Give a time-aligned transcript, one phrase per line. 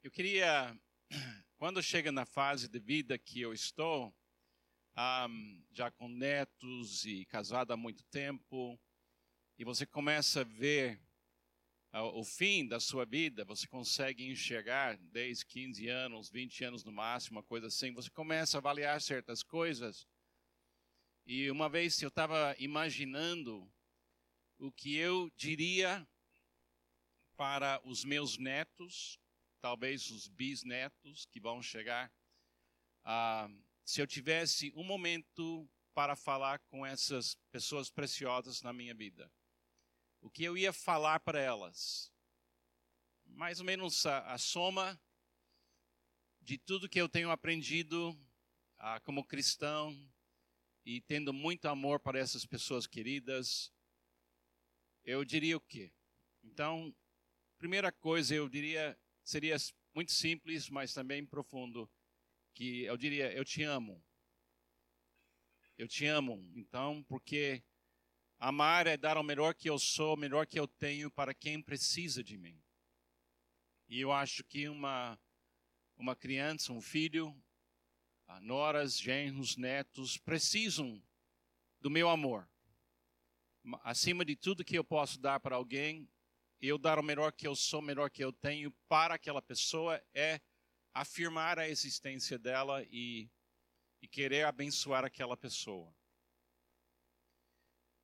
[0.00, 0.78] Eu queria,
[1.58, 4.14] quando chega na fase de vida que eu estou,
[4.96, 8.78] um, já com netos e casado há muito tempo,
[9.58, 11.00] e você começa a ver
[11.92, 16.92] uh, o fim da sua vida, você consegue enxergar 10, 15 anos, 20 anos no
[16.92, 20.06] máximo, uma coisa assim, você começa a avaliar certas coisas.
[21.26, 23.68] E uma vez eu estava imaginando
[24.58, 26.06] o que eu diria
[27.36, 29.18] para os meus netos,
[29.60, 32.12] talvez os bisnetos que vão chegar,
[33.04, 33.48] ah,
[33.84, 39.32] se eu tivesse um momento para falar com essas pessoas preciosas na minha vida.
[40.20, 42.12] O que eu ia falar para elas?
[43.24, 45.00] Mais ou menos a, a soma
[46.40, 48.16] de tudo que eu tenho aprendido
[48.78, 49.94] ah, como cristão
[50.84, 53.72] e tendo muito amor para essas pessoas queridas,
[55.04, 55.92] eu diria o quê?
[56.42, 56.94] Então,
[57.58, 59.56] primeira coisa eu diria seria
[59.94, 61.88] muito simples, mas também profundo,
[62.54, 64.02] que eu diria, eu te amo.
[65.76, 67.62] Eu te amo, então, porque
[68.38, 71.62] amar é dar o melhor que eu sou, o melhor que eu tenho para quem
[71.62, 72.60] precisa de mim.
[73.86, 75.20] E eu acho que uma,
[75.96, 77.36] uma criança, um filho,
[78.40, 81.02] noras, genros, netos, precisam
[81.80, 82.48] do meu amor.
[83.82, 86.08] Acima de tudo que eu posso dar para alguém,
[86.60, 90.02] eu dar o melhor que eu sou, o melhor que eu tenho para aquela pessoa
[90.12, 90.40] é
[90.92, 93.30] afirmar a existência dela e,
[94.02, 95.94] e querer abençoar aquela pessoa.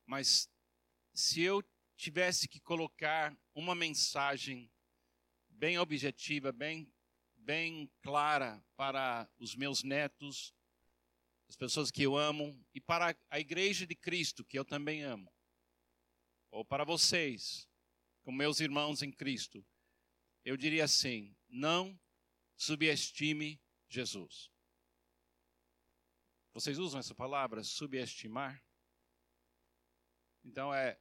[0.05, 0.49] Mas
[1.13, 1.63] se eu
[1.97, 4.71] tivesse que colocar uma mensagem
[5.49, 6.91] bem objetiva, bem,
[7.35, 10.53] bem clara para os meus netos,
[11.47, 15.31] as pessoas que eu amo e para a igreja de Cristo, que eu também amo,
[16.51, 17.67] ou para vocês,
[18.25, 19.63] com meus irmãos em Cristo,
[20.43, 21.97] eu diria assim: não
[22.57, 24.51] subestime Jesus.
[26.51, 28.65] Vocês usam essa palavra, subestimar?
[30.43, 30.99] Então é,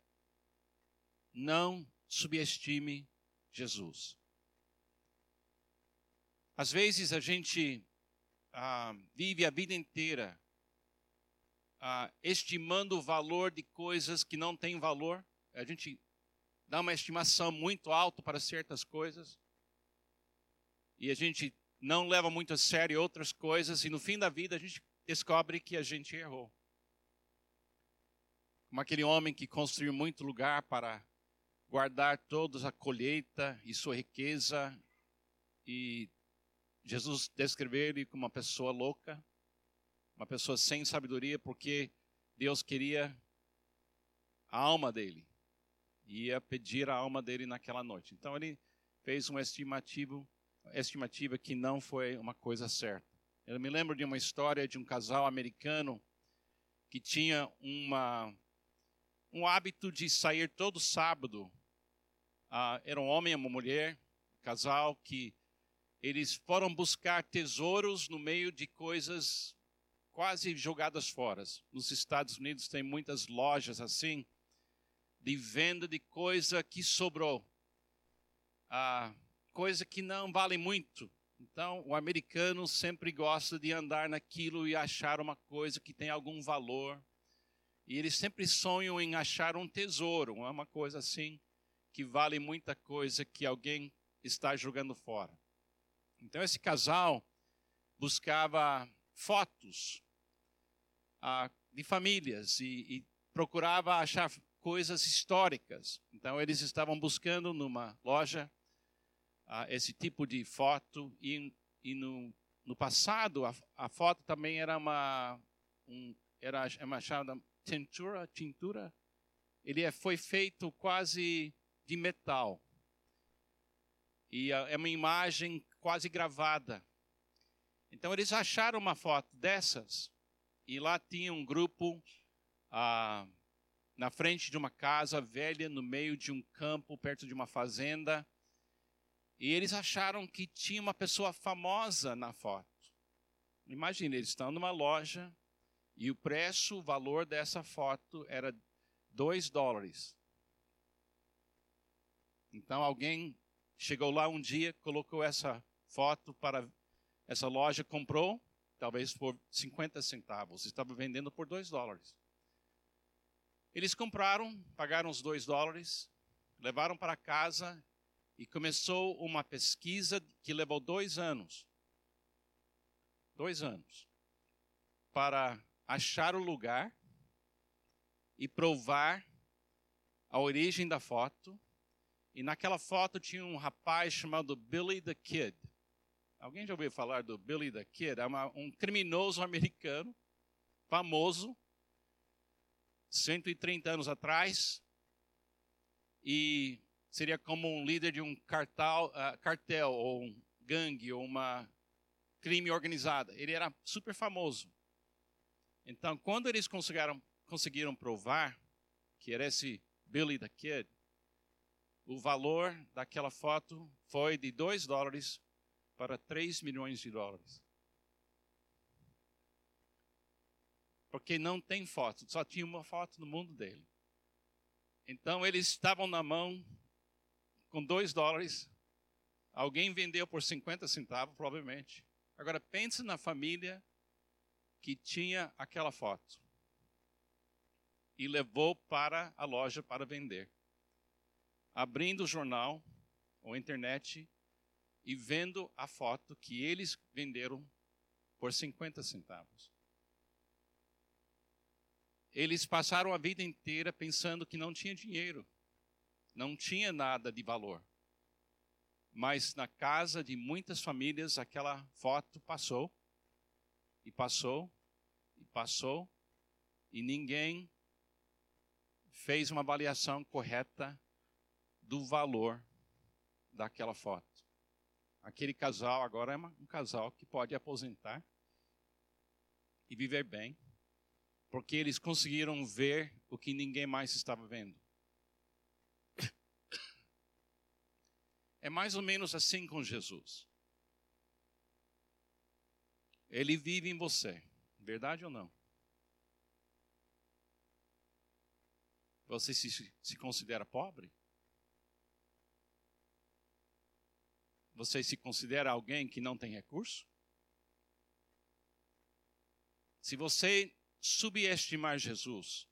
[1.33, 3.09] não subestime
[3.51, 4.19] Jesus.
[6.57, 7.87] Às vezes a gente
[8.53, 10.39] ah, vive a vida inteira
[11.81, 15.25] ah, estimando o valor de coisas que não têm valor.
[15.53, 15.99] A gente
[16.67, 19.39] dá uma estimação muito alta para certas coisas.
[20.99, 23.85] E a gente não leva muito a sério outras coisas.
[23.85, 26.53] E no fim da vida a gente descobre que a gente errou.
[28.69, 31.05] Como aquele homem que construiu muito lugar para
[31.69, 34.77] guardar toda a colheita e sua riqueza.
[35.67, 36.11] E
[36.85, 39.23] Jesus descreveu ele como uma pessoa louca,
[40.17, 41.91] uma pessoa sem sabedoria, porque
[42.37, 43.17] Deus queria
[44.49, 45.27] a alma dele
[46.07, 48.15] ia pedir a alma dele naquela noite.
[48.15, 48.59] Então ele
[49.03, 50.27] fez uma estimativa,
[50.73, 53.07] estimativa que não foi uma coisa certa.
[53.47, 56.03] Eu me lembro de uma história de um casal americano
[56.89, 58.35] que tinha uma,
[59.33, 61.51] um hábito de sair todo sábado.
[62.51, 63.99] Ah, era um homem e uma mulher,
[64.43, 65.35] casal que
[66.03, 69.55] eles foram buscar tesouros no meio de coisas
[70.13, 71.43] quase jogadas fora.
[71.73, 74.25] Nos Estados Unidos tem muitas lojas assim
[75.25, 77.45] de venda de coisa que sobrou.
[79.55, 81.11] Coisa que não vale muito.
[81.41, 86.43] Então, o americano sempre gosta de andar naquilo e achar uma coisa que tem algum
[86.43, 87.03] valor.
[87.87, 91.41] E eles sempre sonham em achar um tesouro, uma coisa assim,
[91.91, 93.91] que vale muita coisa que alguém
[94.23, 95.37] está jogando fora.
[96.21, 97.25] Então, esse casal
[97.99, 100.03] buscava fotos
[101.23, 104.31] ah, de famílias e, e procurava achar
[104.65, 106.01] coisas históricas.
[106.11, 108.51] Então, eles estavam buscando numa loja
[109.47, 111.55] uh, esse tipo de foto, e,
[111.85, 115.39] e no, no passado, a, a, foto também era uma,
[115.87, 118.91] um, era uma chamada tintura, tintura.
[119.63, 121.55] Ele é, foi feito quase
[121.87, 122.59] de metal.
[124.33, 126.83] E uh, é uma imagem quase gravada.
[127.93, 130.11] Então, eles acharam uma foto dessas,
[130.67, 132.03] e lá tinha um grupo.
[132.73, 133.44] Uh,
[133.97, 138.27] na frente de uma casa velha, no meio de um campo, perto de uma fazenda.
[139.39, 142.69] E eles acharam que tinha uma pessoa famosa na foto.
[143.67, 145.35] Imagine, eles estão numa loja
[145.97, 148.55] e o preço, o valor dessa foto era
[149.11, 150.17] 2 dólares.
[152.53, 153.37] Então alguém
[153.77, 156.69] chegou lá um dia, colocou essa foto para
[157.27, 158.41] essa loja, comprou,
[158.79, 162.15] talvez por 50 centavos, estava vendendo por 2 dólares.
[163.75, 166.09] Eles compraram, pagaram os dois dólares,
[166.61, 167.85] levaram para casa
[168.39, 171.67] e começou uma pesquisa que levou dois anos.
[173.35, 174.09] Dois anos.
[175.13, 176.95] Para achar o lugar
[178.39, 179.27] e provar
[180.29, 181.59] a origem da foto.
[182.33, 185.57] E naquela foto tinha um rapaz chamado Billy the Kid.
[186.39, 188.21] Alguém já ouviu falar do Billy the Kid?
[188.21, 190.15] É uma, um criminoso americano,
[190.89, 191.57] famoso,
[193.15, 194.83] 130 anos atrás,
[196.23, 196.81] e
[197.11, 201.69] seria como um líder de um cartel, uh, cartel ou um gangue ou uma
[202.41, 203.33] crime organizada.
[203.35, 204.71] Ele era super famoso.
[205.87, 208.59] Então, quando eles conseguiram, conseguiram provar
[209.21, 210.89] que era esse Billy the Kid,
[212.07, 215.41] o valor daquela foto foi de 2 dólares
[215.97, 217.64] para 3 milhões de dólares.
[221.15, 223.87] Porque não tem foto, só tinha uma foto no mundo dele.
[225.07, 226.67] Então eles estavam na mão
[227.69, 228.69] com 2 dólares.
[229.53, 232.05] Alguém vendeu por 50 centavos, provavelmente.
[232.37, 233.81] Agora pense na família
[234.83, 236.43] que tinha aquela foto
[238.19, 240.51] e levou para a loja para vender.
[241.73, 242.83] Abrindo o jornal
[243.41, 244.29] ou internet
[245.05, 247.65] e vendo a foto que eles venderam
[248.41, 249.74] por 50 centavos.
[252.35, 255.47] Eles passaram a vida inteira pensando que não tinha dinheiro,
[256.35, 257.85] não tinha nada de valor.
[259.13, 262.93] Mas na casa de muitas famílias aquela foto passou
[264.05, 264.69] e passou
[265.37, 266.11] e passou
[266.93, 267.71] e ninguém
[269.11, 271.01] fez uma avaliação correta
[271.81, 272.61] do valor
[273.53, 274.45] daquela foto.
[275.23, 278.23] Aquele casal agora é um casal que pode aposentar
[279.89, 280.59] e viver bem,
[281.55, 284.77] porque eles conseguiram ver o que ninguém mais estava vendo.
[288.61, 290.49] É mais ou menos assim com Jesus.
[293.31, 294.43] Ele vive em você,
[294.81, 295.49] verdade ou não?
[299.29, 299.71] Você se,
[300.03, 301.15] se considera pobre?
[304.75, 307.07] Você se considera alguém que não tem recurso?
[310.01, 312.67] Se você subestimar Jesus,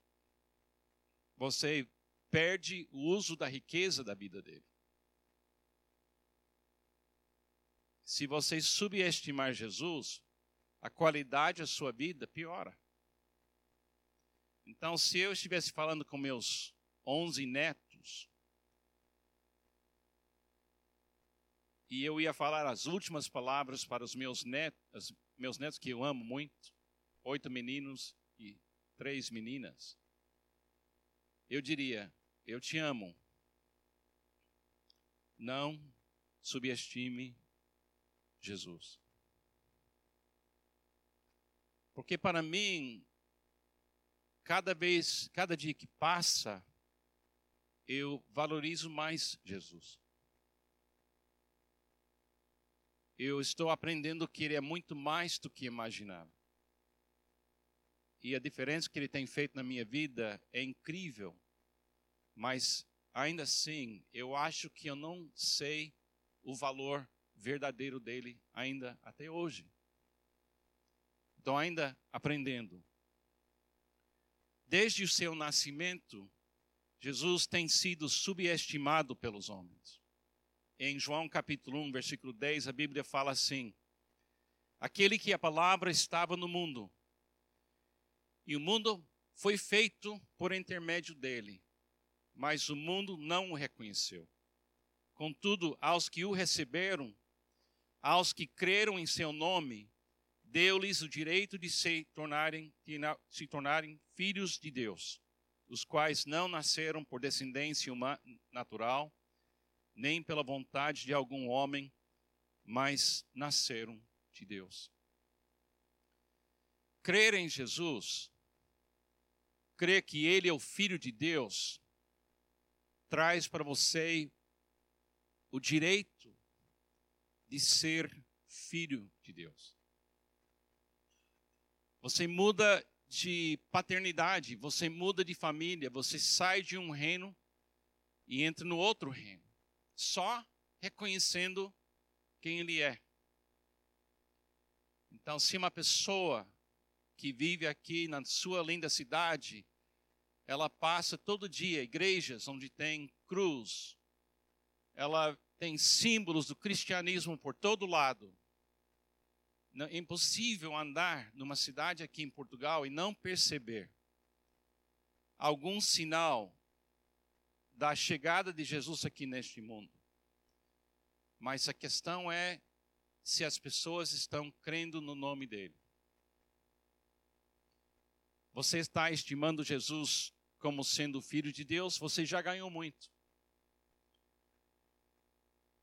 [1.36, 1.86] você
[2.30, 4.64] perde o uso da riqueza da vida dele.
[8.02, 10.22] Se você subestimar Jesus,
[10.80, 12.74] a qualidade da sua vida piora.
[14.64, 16.74] Então, se eu estivesse falando com meus
[17.06, 18.30] 11 netos,
[21.90, 26.02] e eu ia falar as últimas palavras para os meus netos, meus netos que eu
[26.02, 26.74] amo muito,
[27.24, 28.60] oito meninos e
[28.96, 29.98] três meninas,
[31.48, 32.12] eu diria:
[32.46, 33.16] Eu te amo.
[35.38, 35.80] Não
[36.40, 37.36] subestime
[38.40, 39.00] Jesus.
[41.94, 43.04] Porque para mim,
[44.44, 46.64] cada vez, cada dia que passa,
[47.86, 50.00] eu valorizo mais Jesus.
[53.18, 56.32] Eu estou aprendendo que Ele é muito mais do que imaginava.
[58.22, 61.36] E a diferença que Ele tem feito na minha vida é incrível.
[62.34, 65.92] Mas, ainda assim, eu acho que eu não sei
[66.42, 69.68] o valor verdadeiro dele ainda até hoje.
[71.38, 72.84] Estou ainda aprendendo.
[74.66, 76.30] Desde o seu nascimento,
[77.00, 80.00] Jesus tem sido subestimado pelos homens.
[80.78, 83.74] Em João capítulo 1, versículo 10, a Bíblia fala assim:
[84.78, 86.90] Aquele que a palavra estava no mundo,
[88.52, 91.64] e o mundo foi feito por intermédio dele,
[92.34, 94.28] mas o mundo não o reconheceu.
[95.14, 97.16] Contudo, aos que o receberam,
[98.02, 99.90] aos que creram em seu nome,
[100.42, 102.98] deu-lhes o direito de se tornarem, de
[103.30, 105.18] se tornarem filhos de Deus,
[105.66, 109.10] os quais não nasceram por descendência humana, natural,
[109.94, 111.90] nem pela vontade de algum homem,
[112.62, 113.98] mas nasceram
[114.34, 114.92] de Deus.
[117.02, 118.31] Crer em Jesus,
[119.76, 121.80] crer que Ele é o Filho de Deus,
[123.08, 124.30] traz para você
[125.50, 126.34] o direito
[127.46, 129.76] de ser filho de Deus.
[132.00, 137.36] Você muda de paternidade, você muda de família, você sai de um reino
[138.26, 139.44] e entra no outro reino,
[139.94, 140.44] só
[140.80, 141.72] reconhecendo
[142.40, 142.98] quem ele é.
[145.10, 146.50] Então, se uma pessoa
[147.22, 149.64] que vive aqui na sua linda cidade,
[150.44, 153.96] ela passa todo dia igrejas onde tem cruz,
[154.92, 158.36] ela tem símbolos do cristianismo por todo lado.
[159.88, 163.88] É impossível andar numa cidade aqui em Portugal e não perceber
[165.38, 166.52] algum sinal
[167.72, 169.92] da chegada de Jesus aqui neste mundo.
[171.38, 172.60] Mas a questão é
[173.22, 175.81] se as pessoas estão crendo no nome dele.
[178.52, 183.10] Você está estimando Jesus como sendo filho de Deus, você já ganhou muito.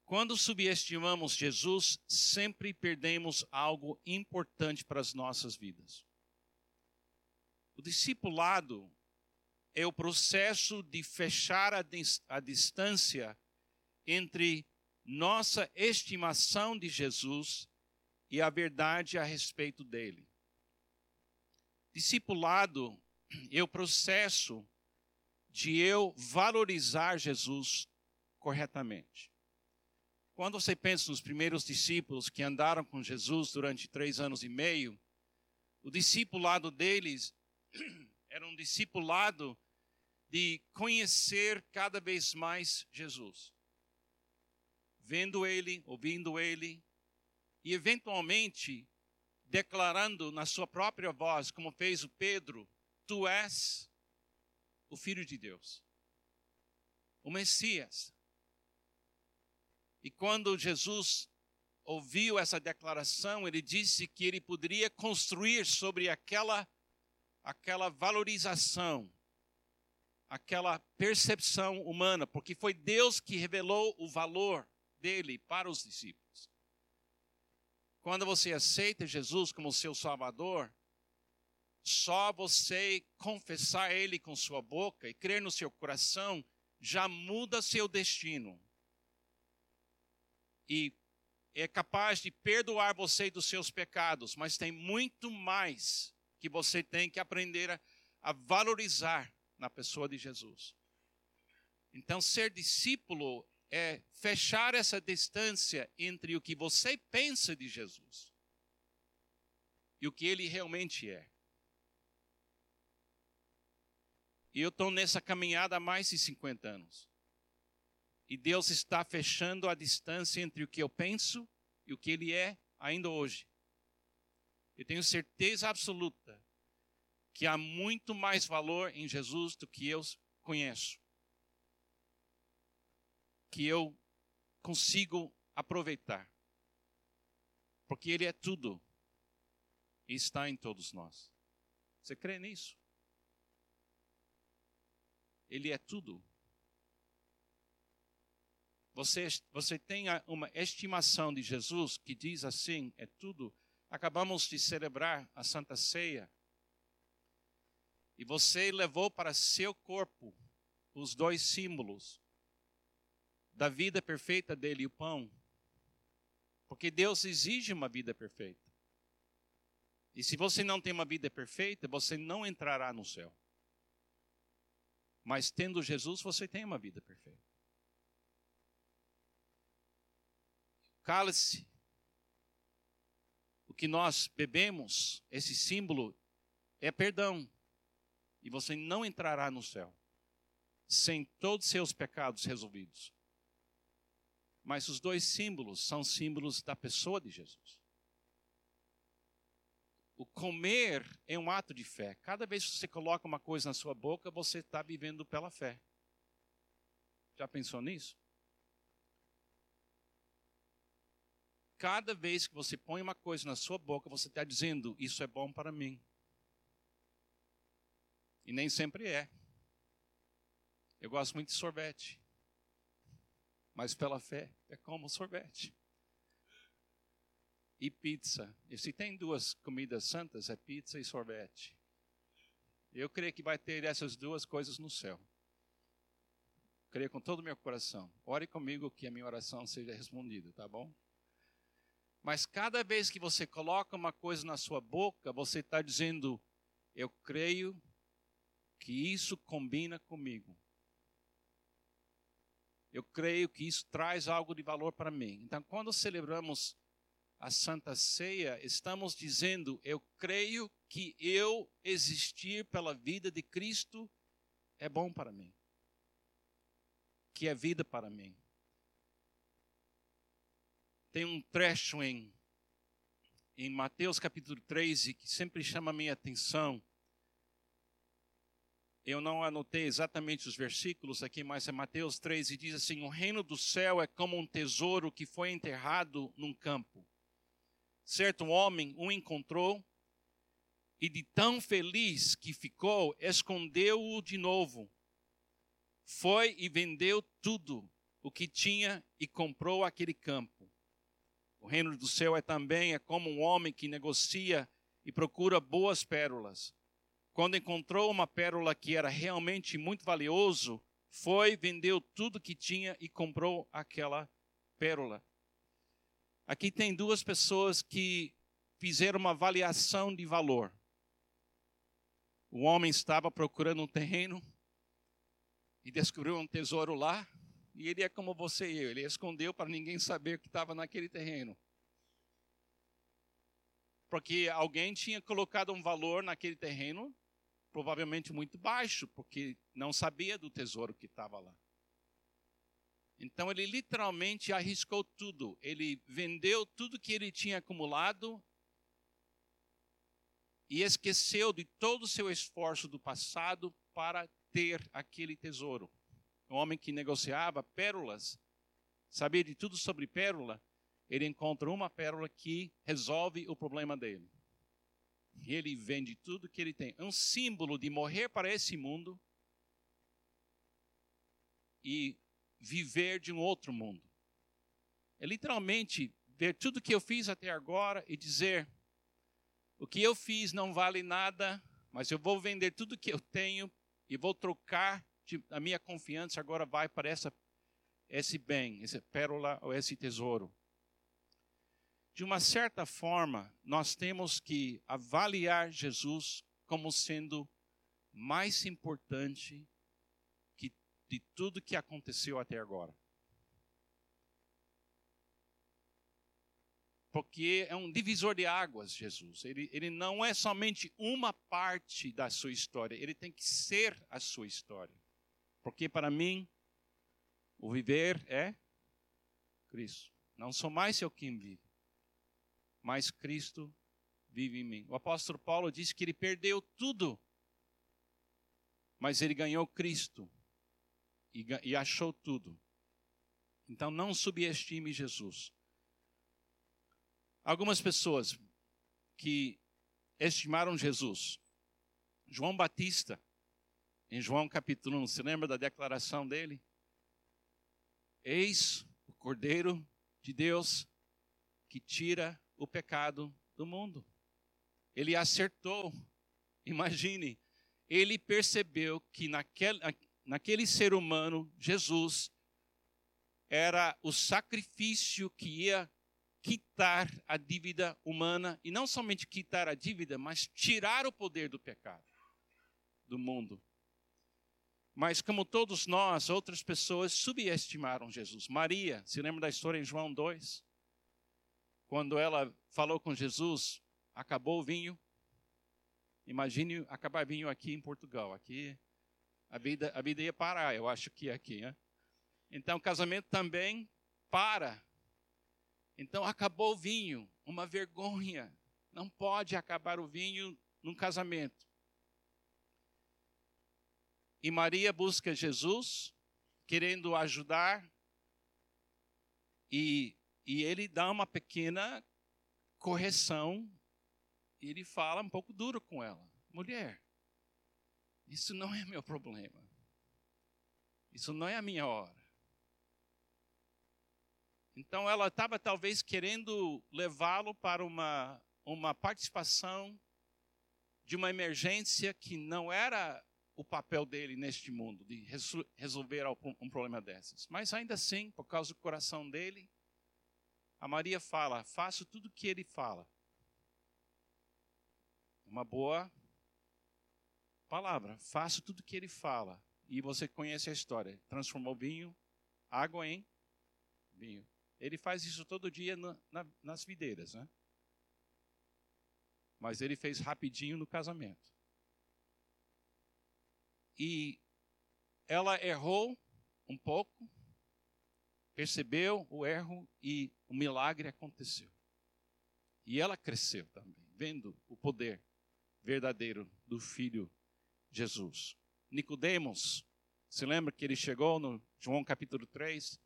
[0.05, 6.05] Quando subestimamos Jesus, sempre perdemos algo importante para as nossas vidas.
[7.75, 8.91] O discipulado
[9.75, 11.83] é o processo de fechar a,
[12.27, 13.37] a distância
[14.07, 14.65] entre
[15.03, 17.67] nossa estimação de Jesus
[18.29, 20.28] e a verdade a respeito dele.
[21.93, 23.01] Discipulado
[23.51, 24.67] é o processo
[25.49, 27.87] de eu valorizar Jesus
[28.37, 29.31] corretamente.
[30.35, 34.99] Quando você pensa nos primeiros discípulos que andaram com Jesus durante três anos e meio,
[35.81, 37.33] o discipulado deles
[38.29, 39.57] era um discipulado
[40.29, 43.53] de conhecer cada vez mais Jesus.
[44.99, 46.83] Vendo ele, ouvindo ele,
[47.63, 48.87] e eventualmente
[49.49, 52.69] declarando na sua própria voz, como fez o Pedro:
[53.05, 53.89] Tu és
[54.89, 55.83] o Filho de Deus,
[57.23, 58.13] o Messias.
[60.01, 61.27] E quando Jesus
[61.83, 66.67] ouviu essa declaração, ele disse que ele poderia construir sobre aquela
[67.41, 69.11] aquela valorização,
[70.29, 76.49] aquela percepção humana, porque foi Deus que revelou o valor dele para os discípulos.
[78.01, 80.73] Quando você aceita Jesus como seu Salvador,
[81.83, 86.43] só você confessar Ele com sua boca e crer no seu coração
[86.79, 88.61] já muda seu destino.
[90.67, 90.93] E
[91.55, 97.09] é capaz de perdoar você dos seus pecados, mas tem muito mais que você tem
[97.09, 97.79] que aprender a,
[98.21, 100.73] a valorizar na pessoa de Jesus.
[101.93, 108.33] Então, ser discípulo é fechar essa distância entre o que você pensa de Jesus
[110.01, 111.29] e o que ele realmente é.
[114.53, 117.09] E eu estou nessa caminhada há mais de 50 anos.
[118.27, 121.47] E Deus está fechando a distância entre o que eu penso
[121.85, 123.47] e o que Ele é ainda hoje.
[124.77, 126.41] Eu tenho certeza absoluta
[127.33, 130.01] que há muito mais valor em Jesus do que eu
[130.41, 130.99] conheço
[133.49, 133.97] que eu
[134.61, 136.29] consigo aproveitar.
[137.87, 138.81] Porque Ele é tudo
[140.07, 141.31] e está em todos nós.
[142.01, 142.77] Você crê nisso?
[145.49, 146.23] Ele é tudo.
[148.93, 153.53] Você, você tem uma estimação de Jesus que diz assim: é tudo.
[153.89, 156.29] Acabamos de celebrar a Santa Ceia.
[158.17, 160.35] E você levou para seu corpo
[160.93, 162.21] os dois símbolos
[163.59, 165.29] da vida perfeita dele, o pão.
[166.69, 168.71] Porque Deus exige uma vida perfeita.
[170.15, 173.35] E se você não tem uma vida perfeita, você não entrará no céu.
[175.25, 177.43] Mas tendo Jesus, você tem uma vida perfeita.
[181.03, 181.67] Cálice,
[183.67, 186.15] o que nós bebemos, esse símbolo,
[186.79, 187.45] é perdão.
[188.41, 189.93] E você não entrará no céu
[190.87, 193.18] sem todos os seus pecados resolvidos.
[194.69, 197.79] Mas os dois símbolos são símbolos da pessoa de Jesus.
[200.15, 202.13] O comer é um ato de fé.
[202.21, 205.81] Cada vez que você coloca uma coisa na sua boca, você está vivendo pela fé.
[207.35, 208.15] Já pensou nisso?
[211.79, 215.27] Cada vez que você põe uma coisa na sua boca, você está dizendo: Isso é
[215.27, 215.99] bom para mim.
[218.45, 219.27] E nem sempre é.
[221.01, 222.21] Eu gosto muito de sorvete
[223.79, 225.73] mas pela fé é como sorvete.
[227.79, 228.53] E pizza.
[228.67, 231.77] E se tem duas comidas santas, é pizza e sorvete.
[232.91, 235.17] Eu creio que vai ter essas duas coisas no céu.
[236.91, 238.11] Creio com todo o meu coração.
[238.25, 240.93] Ore comigo que a minha oração seja respondida, tá bom?
[242.21, 246.37] Mas cada vez que você coloca uma coisa na sua boca, você está dizendo:
[246.93, 247.81] Eu creio
[248.77, 250.53] que isso combina comigo.
[252.91, 255.41] Eu creio que isso traz algo de valor para mim.
[255.43, 256.75] Então, quando celebramos
[257.39, 264.09] a Santa Ceia, estamos dizendo: eu creio que eu existir pela vida de Cristo
[264.79, 265.53] é bom para mim,
[267.33, 268.35] que é vida para mim.
[271.11, 272.33] Tem um trecho em,
[273.57, 276.81] em Mateus capítulo 13 que sempre chama a minha atenção.
[279.05, 283.09] Eu não anotei exatamente os versículos aqui, mas é Mateus 13 e diz assim: O
[283.09, 287.05] reino do céu é como um tesouro que foi enterrado num campo.
[288.05, 289.83] Certo homem o encontrou
[291.01, 294.91] e de tão feliz que ficou, escondeu-o de novo.
[296.03, 297.89] Foi e vendeu tudo
[298.21, 300.69] o que tinha e comprou aquele campo.
[301.59, 304.67] O reino do céu é também é como um homem que negocia
[305.05, 306.73] e procura boas pérolas.
[307.39, 313.07] Quando encontrou uma pérola que era realmente muito valioso, foi, vendeu tudo que tinha e
[313.07, 314.29] comprou aquela
[314.77, 315.23] pérola.
[316.45, 318.35] Aqui tem duas pessoas que
[318.77, 320.69] fizeram uma avaliação de valor.
[322.51, 324.41] O homem estava procurando um terreno
[325.85, 327.25] e descobriu um tesouro lá,
[327.73, 330.75] e ele é como você e eu, ele escondeu para ninguém saber o que estava
[330.75, 331.57] naquele terreno.
[334.09, 337.15] Porque alguém tinha colocado um valor naquele terreno,
[337.79, 341.55] provavelmente muito baixo, porque não sabia do tesouro que estava lá.
[343.17, 345.57] Então ele literalmente arriscou tudo.
[345.61, 348.43] Ele vendeu tudo que ele tinha acumulado
[350.69, 355.89] e esqueceu de todo o seu esforço do passado para ter aquele tesouro.
[356.49, 358.37] Um homem que negociava pérolas,
[359.09, 360.61] sabia de tudo sobre pérola,
[361.09, 364.29] ele encontra uma pérola que resolve o problema dele.
[365.45, 366.93] Ele vende tudo que ele tem.
[366.97, 369.19] É um símbolo de morrer para esse mundo
[371.83, 372.17] e
[372.59, 374.09] viver de um outro mundo.
[375.19, 378.67] É literalmente ver tudo que eu fiz até agora e dizer:
[379.77, 383.71] o que eu fiz não vale nada, mas eu vou vender tudo que eu tenho
[384.09, 387.31] e vou trocar de, a minha confiança agora vai para essa,
[388.07, 390.53] esse bem, essa pérola ou esse tesouro.
[392.19, 397.49] De uma certa forma, nós temos que avaliar Jesus como sendo
[398.11, 399.65] mais importante
[400.57, 400.69] que
[401.07, 402.93] de tudo que aconteceu até agora.
[407.09, 409.45] porque é um divisor de águas, Jesus.
[409.45, 414.19] Ele, ele não é somente uma parte da sua história, ele tem que ser a
[414.19, 414.93] sua história.
[415.63, 416.45] Porque para mim,
[417.57, 418.53] o viver é
[419.69, 420.13] Cristo.
[420.35, 421.68] Não sou mais eu quem vive,
[422.81, 423.73] mas Cristo
[424.29, 424.85] vive em mim.
[424.87, 427.19] O apóstolo Paulo disse que ele perdeu tudo,
[428.99, 430.29] mas ele ganhou Cristo
[431.33, 432.59] e, e achou tudo.
[433.67, 435.51] Então não subestime Jesus.
[437.43, 438.37] Algumas pessoas
[439.15, 439.59] que
[440.19, 441.39] estimaram Jesus.
[442.27, 443.19] João Batista,
[444.11, 446.61] em João capítulo 1, se lembra da declaração dele?
[448.23, 449.87] Eis o Cordeiro
[450.21, 450.87] de Deus
[451.69, 454.05] que tira o pecado do mundo.
[454.95, 455.93] Ele acertou.
[456.65, 457.39] Imagine,
[457.89, 459.79] ele percebeu que naquele,
[460.23, 462.31] naquele ser humano, Jesus,
[463.49, 465.89] era o sacrifício que ia
[466.41, 471.59] quitar a dívida humana e não somente quitar a dívida, mas tirar o poder do
[471.59, 472.05] pecado
[473.07, 473.61] do mundo.
[474.93, 478.47] Mas como todos nós, outras pessoas subestimaram Jesus.
[478.47, 480.63] Maria, se lembra da história em João 2?
[481.89, 483.81] Quando ela falou com Jesus,
[484.15, 484.97] acabou o vinho.
[486.25, 488.31] Imagine acabar vinho aqui em Portugal.
[488.31, 488.79] Aqui
[489.49, 491.59] a vida, a vida ia parar, eu acho que aqui.
[491.59, 491.75] Né?
[492.49, 493.89] Então o casamento também
[494.29, 494.81] para
[496.01, 498.57] então acabou o vinho, uma vergonha.
[498.89, 501.67] Não pode acabar o vinho num casamento.
[504.41, 506.13] E Maria busca Jesus,
[506.65, 507.85] querendo ajudar,
[509.69, 510.15] e,
[510.49, 512.03] e ele dá uma pequena
[512.79, 513.71] correção,
[514.59, 516.99] e ele fala um pouco duro com ela: mulher,
[518.25, 519.63] isso não é meu problema,
[521.11, 522.17] isso não é a minha hora.
[524.75, 529.99] Então ela estava talvez querendo levá-lo para uma, uma participação
[531.05, 533.23] de uma emergência que não era
[533.55, 535.27] o papel dele neste mundo, de
[535.77, 536.25] resolver
[536.59, 537.45] um problema desses.
[537.49, 539.69] Mas ainda assim, por causa do coração dele,
[540.79, 543.07] a Maria fala: faço tudo o que ele fala.
[545.45, 546.11] Uma boa
[547.67, 549.61] palavra, faço tudo o que ele fala.
[549.87, 552.15] E você conhece a história: transformou vinho,
[552.69, 553.25] água em
[554.13, 554.47] vinho.
[554.79, 557.49] Ele faz isso todo dia na, na, nas videiras, né?
[559.59, 561.53] Mas ele fez rapidinho no casamento.
[563.97, 564.39] E
[565.27, 566.17] ela errou
[566.69, 567.29] um pouco,
[568.59, 571.71] percebeu o erro e o milagre aconteceu.
[572.85, 575.23] E ela cresceu também, vendo o poder
[575.81, 577.31] verdadeiro do Filho
[577.89, 578.57] Jesus.
[578.91, 579.85] Nicodemos,
[580.27, 582.99] se lembra que ele chegou no João capítulo 3?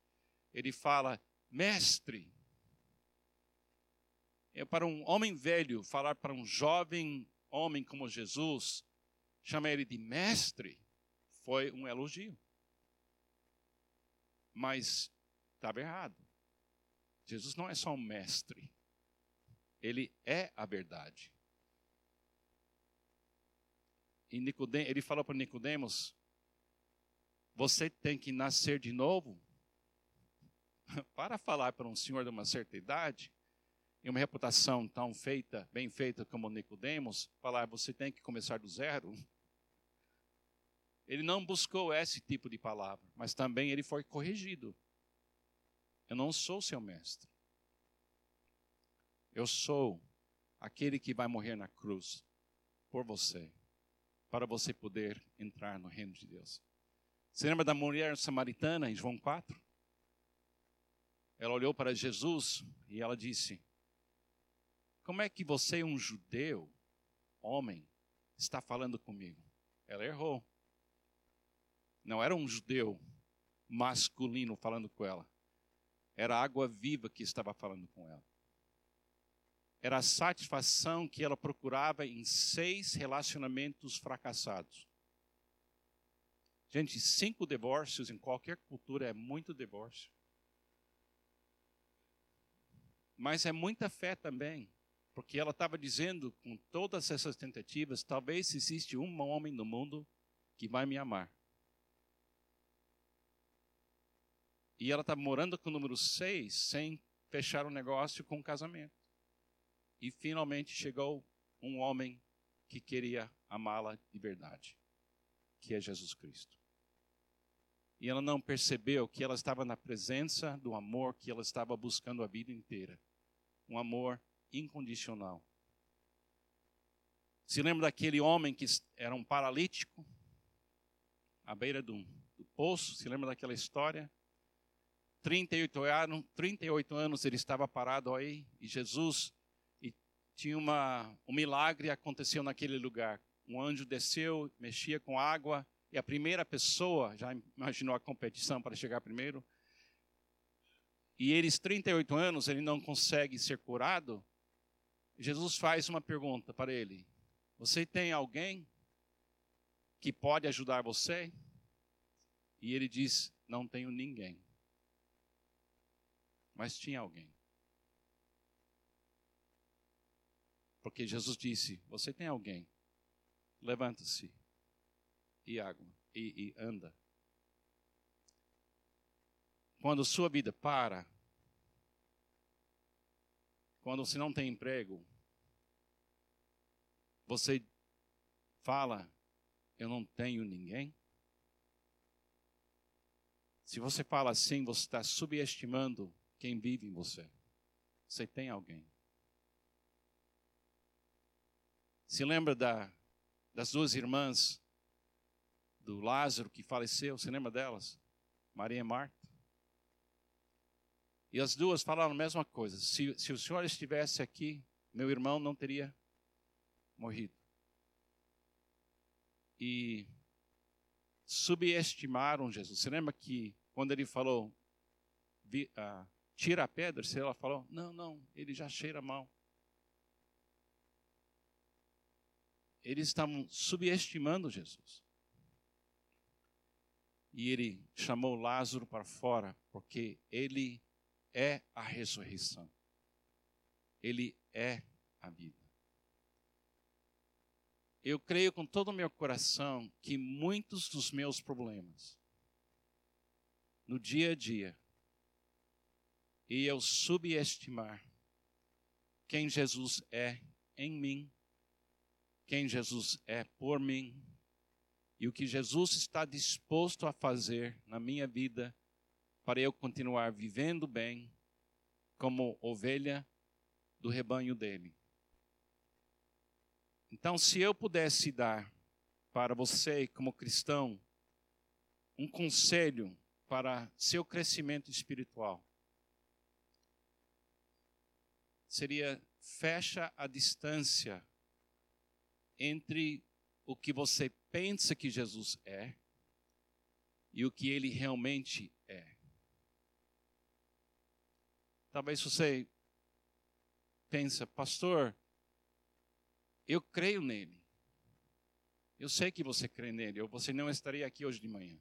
[0.55, 2.33] Ele fala, mestre.
[4.55, 8.83] É para um homem velho falar para um jovem homem como Jesus,
[9.43, 10.79] chama ele de mestre,
[11.45, 12.35] foi um elogio.
[14.51, 15.13] Mas
[15.63, 16.21] estava errado.
[17.25, 18.69] Jesus não é só um mestre.
[19.81, 21.31] Ele é a verdade.
[24.29, 26.13] E Nicodem, ele falou para Nicodemos:
[27.55, 29.41] você tem que nascer de novo.
[31.15, 33.31] para falar para um senhor de uma certa idade,
[34.03, 38.67] e uma reputação tão feita, bem feita como Nicodemos, falar você tem que começar do
[38.67, 39.15] zero.
[41.07, 44.75] Ele não buscou esse tipo de palavra, mas também ele foi corrigido.
[46.09, 47.29] Eu não sou seu mestre.
[49.31, 50.01] Eu sou
[50.59, 52.23] aquele que vai morrer na cruz
[52.89, 53.51] por você,
[54.29, 56.61] para você poder entrar no reino de Deus.
[57.31, 59.59] Você lembra da mulher samaritana em João 4?
[61.39, 63.59] Ela olhou para Jesus e ela disse:
[65.03, 66.71] Como é que você, um judeu,
[67.41, 67.89] homem,
[68.37, 69.43] está falando comigo?
[69.87, 70.45] Ela errou.
[72.03, 73.01] Não era um judeu
[73.67, 75.27] masculino falando com ela.
[76.15, 78.23] Era a água viva que estava falando com ela.
[79.81, 84.87] Era a satisfação que ela procurava em seis relacionamentos fracassados.
[86.69, 90.09] Gente, cinco divórcios em qualquer cultura é muito divórcio.
[93.15, 94.71] Mas é muita fé também,
[95.13, 100.07] porque ela estava dizendo com todas essas tentativas: talvez existe um homem no mundo
[100.57, 101.31] que vai me amar.
[104.83, 108.43] E ela está morando com o número 6 sem fechar o um negócio com um
[108.43, 109.01] casamento.
[110.01, 111.25] E finalmente chegou
[111.61, 112.21] um homem
[112.67, 114.77] que queria amá-la de verdade,
[115.61, 116.59] que é Jesus Cristo.
[117.97, 122.21] E ela não percebeu que ela estava na presença do amor que ela estava buscando
[122.21, 122.99] a vida inteira
[123.69, 125.41] um amor incondicional.
[127.45, 128.65] Se lembra daquele homem que
[128.97, 130.05] era um paralítico
[131.45, 132.03] à beira do,
[132.35, 132.95] do poço?
[132.95, 134.11] Se lembra daquela história?
[135.23, 139.33] 38 anos, 38 anos ele estava parado aí e Jesus
[139.81, 139.93] e
[140.35, 143.21] tinha uma um milagre aconteceu naquele lugar.
[143.47, 148.75] Um anjo desceu, mexia com água e a primeira pessoa, já imaginou a competição para
[148.75, 149.43] chegar primeiro?
[151.17, 154.23] E eles 38 anos, ele não consegue ser curado.
[155.17, 157.07] Jesus faz uma pergunta para ele:
[157.57, 158.67] Você tem alguém
[160.01, 161.31] que pode ajudar você?
[162.61, 164.42] E ele diz: Não tenho ninguém
[166.53, 167.33] mas tinha alguém.
[170.81, 172.67] Porque Jesus disse: Você tem alguém,
[173.61, 174.33] levanta-se
[175.45, 176.93] e água e, e anda.
[179.79, 181.05] Quando sua vida para,
[183.81, 185.05] quando você não tem emprego,
[187.25, 187.65] você
[188.61, 189.11] fala:
[189.77, 190.95] Eu não tenho ninguém.
[193.65, 196.13] Se você fala assim, você está subestimando
[196.43, 197.25] quem vive em você.
[198.05, 198.85] Você tem alguém.
[202.05, 202.93] Se lembra da,
[203.53, 204.61] das duas irmãs
[205.79, 207.17] do Lázaro que faleceu?
[207.17, 207.97] Se lembra delas?
[208.53, 209.25] Maria e Marta.
[211.31, 212.77] E as duas falaram a mesma coisa.
[212.77, 214.61] Se, se o senhor estivesse aqui,
[214.93, 215.95] meu irmão não teria
[216.97, 217.33] morrido.
[219.61, 220.05] E
[221.25, 222.79] subestimaram Jesus.
[222.79, 224.53] Você lembra que quando ele falou,
[225.45, 229.29] vi, ah, tira a pedra, se ela falou, não, não, ele já cheira mal.
[232.83, 235.03] Eles estavam subestimando Jesus.
[237.31, 240.81] E ele chamou Lázaro para fora, porque ele
[241.33, 242.69] é a ressurreição.
[244.01, 244.83] Ele é
[245.21, 245.63] a vida.
[248.03, 252.19] Eu creio com todo o meu coração que muitos dos meus problemas,
[253.87, 254.77] no dia a dia,
[256.49, 258.03] e eu subestimar
[259.27, 260.41] quem Jesus é
[260.77, 261.31] em mim,
[262.45, 264.23] quem Jesus é por mim
[265.19, 268.75] e o que Jesus está disposto a fazer na minha vida
[269.43, 271.31] para eu continuar vivendo bem
[272.17, 273.25] como ovelha
[273.99, 274.95] do rebanho dele.
[277.11, 278.71] Então, se eu pudesse dar
[279.31, 280.99] para você, como cristão,
[282.17, 285.63] um conselho para seu crescimento espiritual
[288.73, 291.23] seria fecha a distância
[292.57, 293.23] entre
[293.67, 295.95] o que você pensa que Jesus é
[297.31, 299.15] e o que ele realmente é.
[301.91, 302.67] Talvez você
[304.09, 305.15] pensa, pastor,
[306.67, 307.63] eu creio nele.
[308.97, 311.79] Eu sei que você crê nele, ou você não estaria aqui hoje de manhã.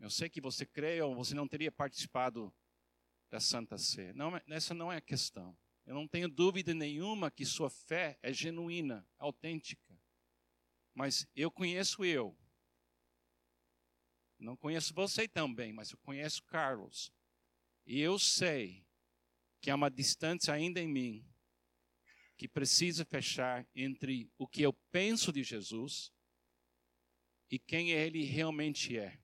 [0.00, 2.54] Eu sei que você crê, ou você não teria participado
[3.30, 4.12] da Santa Sé.
[4.12, 5.56] Não, essa não é a questão.
[5.86, 10.00] Eu não tenho dúvida nenhuma que sua fé é genuína, autêntica.
[10.94, 12.36] Mas eu conheço eu.
[14.38, 17.12] Não conheço você também, mas eu conheço Carlos.
[17.86, 18.84] E eu sei
[19.60, 21.26] que há uma distância ainda em mim
[22.36, 26.12] que precisa fechar entre o que eu penso de Jesus
[27.50, 29.18] e quem ele realmente é.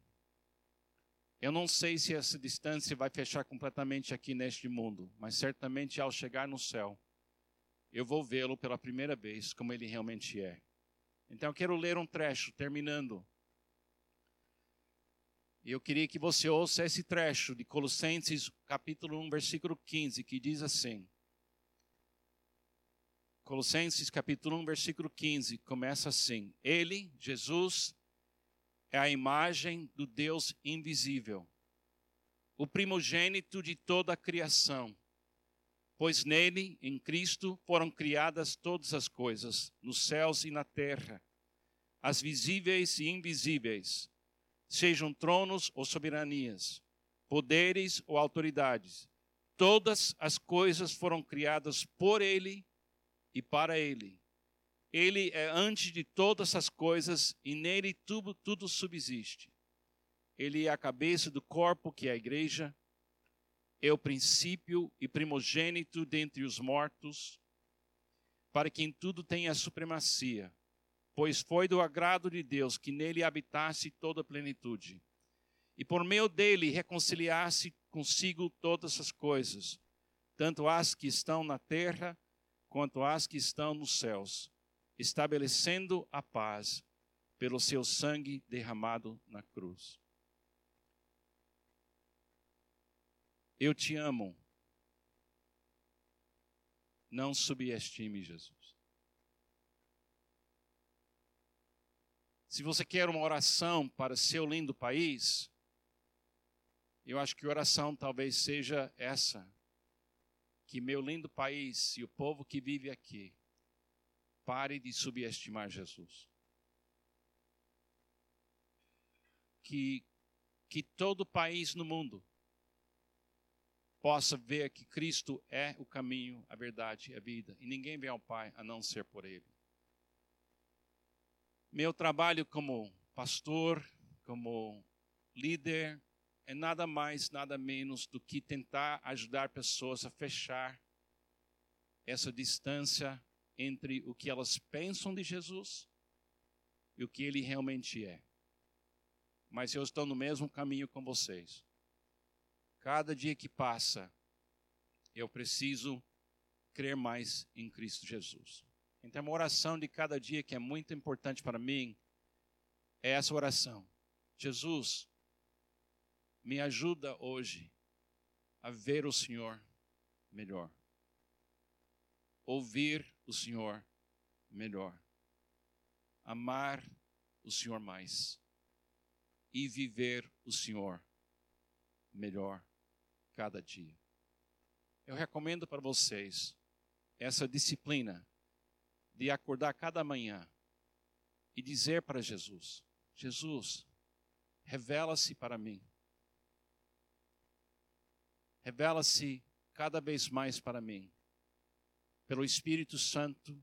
[1.40, 6.11] Eu não sei se essa distância vai fechar completamente aqui neste mundo, mas certamente ao
[6.11, 7.00] chegar no céu,
[7.90, 10.61] eu vou vê-lo pela primeira vez como ele realmente é.
[11.31, 13.26] Então eu quero ler um trecho, terminando.
[15.64, 20.38] E eu queria que você ouça esse trecho de Colossenses, capítulo 1, versículo 15, que
[20.38, 21.09] diz assim.
[23.44, 27.94] Colossenses, capítulo 1, versículo 15, começa assim: Ele, Jesus,
[28.90, 31.48] é a imagem do Deus invisível,
[32.57, 34.96] o primogênito de toda a criação.
[35.96, 41.22] Pois nele, em Cristo, foram criadas todas as coisas, nos céus e na terra,
[42.03, 44.11] as visíveis e invisíveis,
[44.68, 46.83] sejam tronos ou soberanias,
[47.29, 49.09] poderes ou autoridades.
[49.57, 52.66] Todas as coisas foram criadas por ele
[53.35, 54.19] e para ele
[54.92, 59.53] ele é antes de todas as coisas e nele tudo, tudo subsiste.
[60.37, 62.74] Ele é a cabeça do corpo que é a igreja,
[63.81, 67.40] é o princípio e primogênito dentre os mortos,
[68.53, 70.53] para quem tudo tenha supremacia,
[71.14, 75.00] pois foi do agrado de Deus que nele habitasse toda a plenitude,
[75.79, 79.79] e por meio dele reconciliasse consigo todas as coisas,
[80.37, 82.18] tanto as que estão na terra
[82.68, 84.50] quanto as que estão nos céus
[85.00, 86.84] estabelecendo a paz
[87.38, 89.98] pelo seu sangue derramado na cruz.
[93.58, 94.38] Eu te amo.
[97.10, 98.76] Não subestime Jesus.
[102.46, 105.50] Se você quer uma oração para seu lindo país,
[107.06, 109.50] eu acho que oração talvez seja essa:
[110.66, 113.34] que meu lindo país e o povo que vive aqui
[114.50, 116.28] Pare de subestimar Jesus.
[119.62, 120.04] Que,
[120.68, 122.20] que todo país no mundo
[124.02, 127.56] possa ver que Cristo é o caminho, a verdade e a vida.
[127.60, 129.54] E ninguém vem ao Pai a não ser por Ele.
[131.70, 133.88] Meu trabalho como pastor,
[134.24, 134.84] como
[135.32, 136.02] líder,
[136.44, 140.76] é nada mais, nada menos do que tentar ajudar pessoas a fechar
[142.04, 143.24] essa distância
[143.61, 145.87] entre o que elas pensam de Jesus
[146.96, 148.23] e o que ele realmente é.
[149.51, 151.62] Mas eu estou no mesmo caminho com vocês.
[152.81, 154.11] Cada dia que passa,
[155.14, 156.03] eu preciso
[156.73, 158.64] crer mais em Cristo Jesus.
[159.03, 161.94] Então, uma oração de cada dia que é muito importante para mim
[163.03, 163.87] é essa oração.
[164.38, 165.07] Jesus,
[166.42, 167.70] me ajuda hoje
[168.62, 169.62] a ver o Senhor
[170.33, 170.70] melhor
[172.50, 173.86] ouvir o Senhor
[174.50, 175.00] melhor,
[176.24, 176.84] amar
[177.44, 178.40] o Senhor mais
[179.54, 181.00] e viver o Senhor
[182.12, 182.60] melhor
[183.36, 183.96] cada dia.
[185.06, 186.56] Eu recomendo para vocês
[187.20, 188.26] essa disciplina
[189.14, 190.44] de acordar cada manhã
[191.56, 192.82] e dizer para Jesus:
[193.14, 193.86] Jesus,
[194.64, 195.80] revela-se para mim.
[198.64, 199.40] Revela-se
[199.72, 201.12] cada vez mais para mim
[202.30, 203.60] pelo Espírito Santo,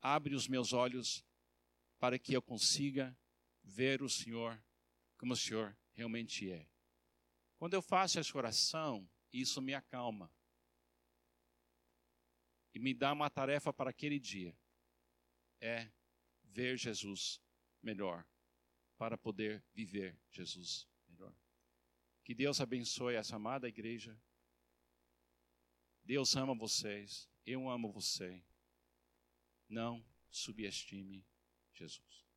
[0.00, 1.22] abre os meus olhos
[1.98, 3.14] para que eu consiga
[3.62, 4.58] ver o Senhor
[5.18, 6.66] como o Senhor realmente é.
[7.58, 10.32] Quando eu faço essa oração, isso me acalma
[12.72, 14.58] e me dá uma tarefa para aquele dia:
[15.60, 15.92] é
[16.42, 17.38] ver Jesus
[17.82, 18.26] melhor,
[18.96, 21.36] para poder viver Jesus melhor.
[22.24, 24.18] Que Deus abençoe essa amada igreja.
[26.02, 27.29] Deus ama vocês.
[27.46, 28.42] Eu amo você.
[29.68, 31.24] Não subestime
[31.72, 32.29] Jesus.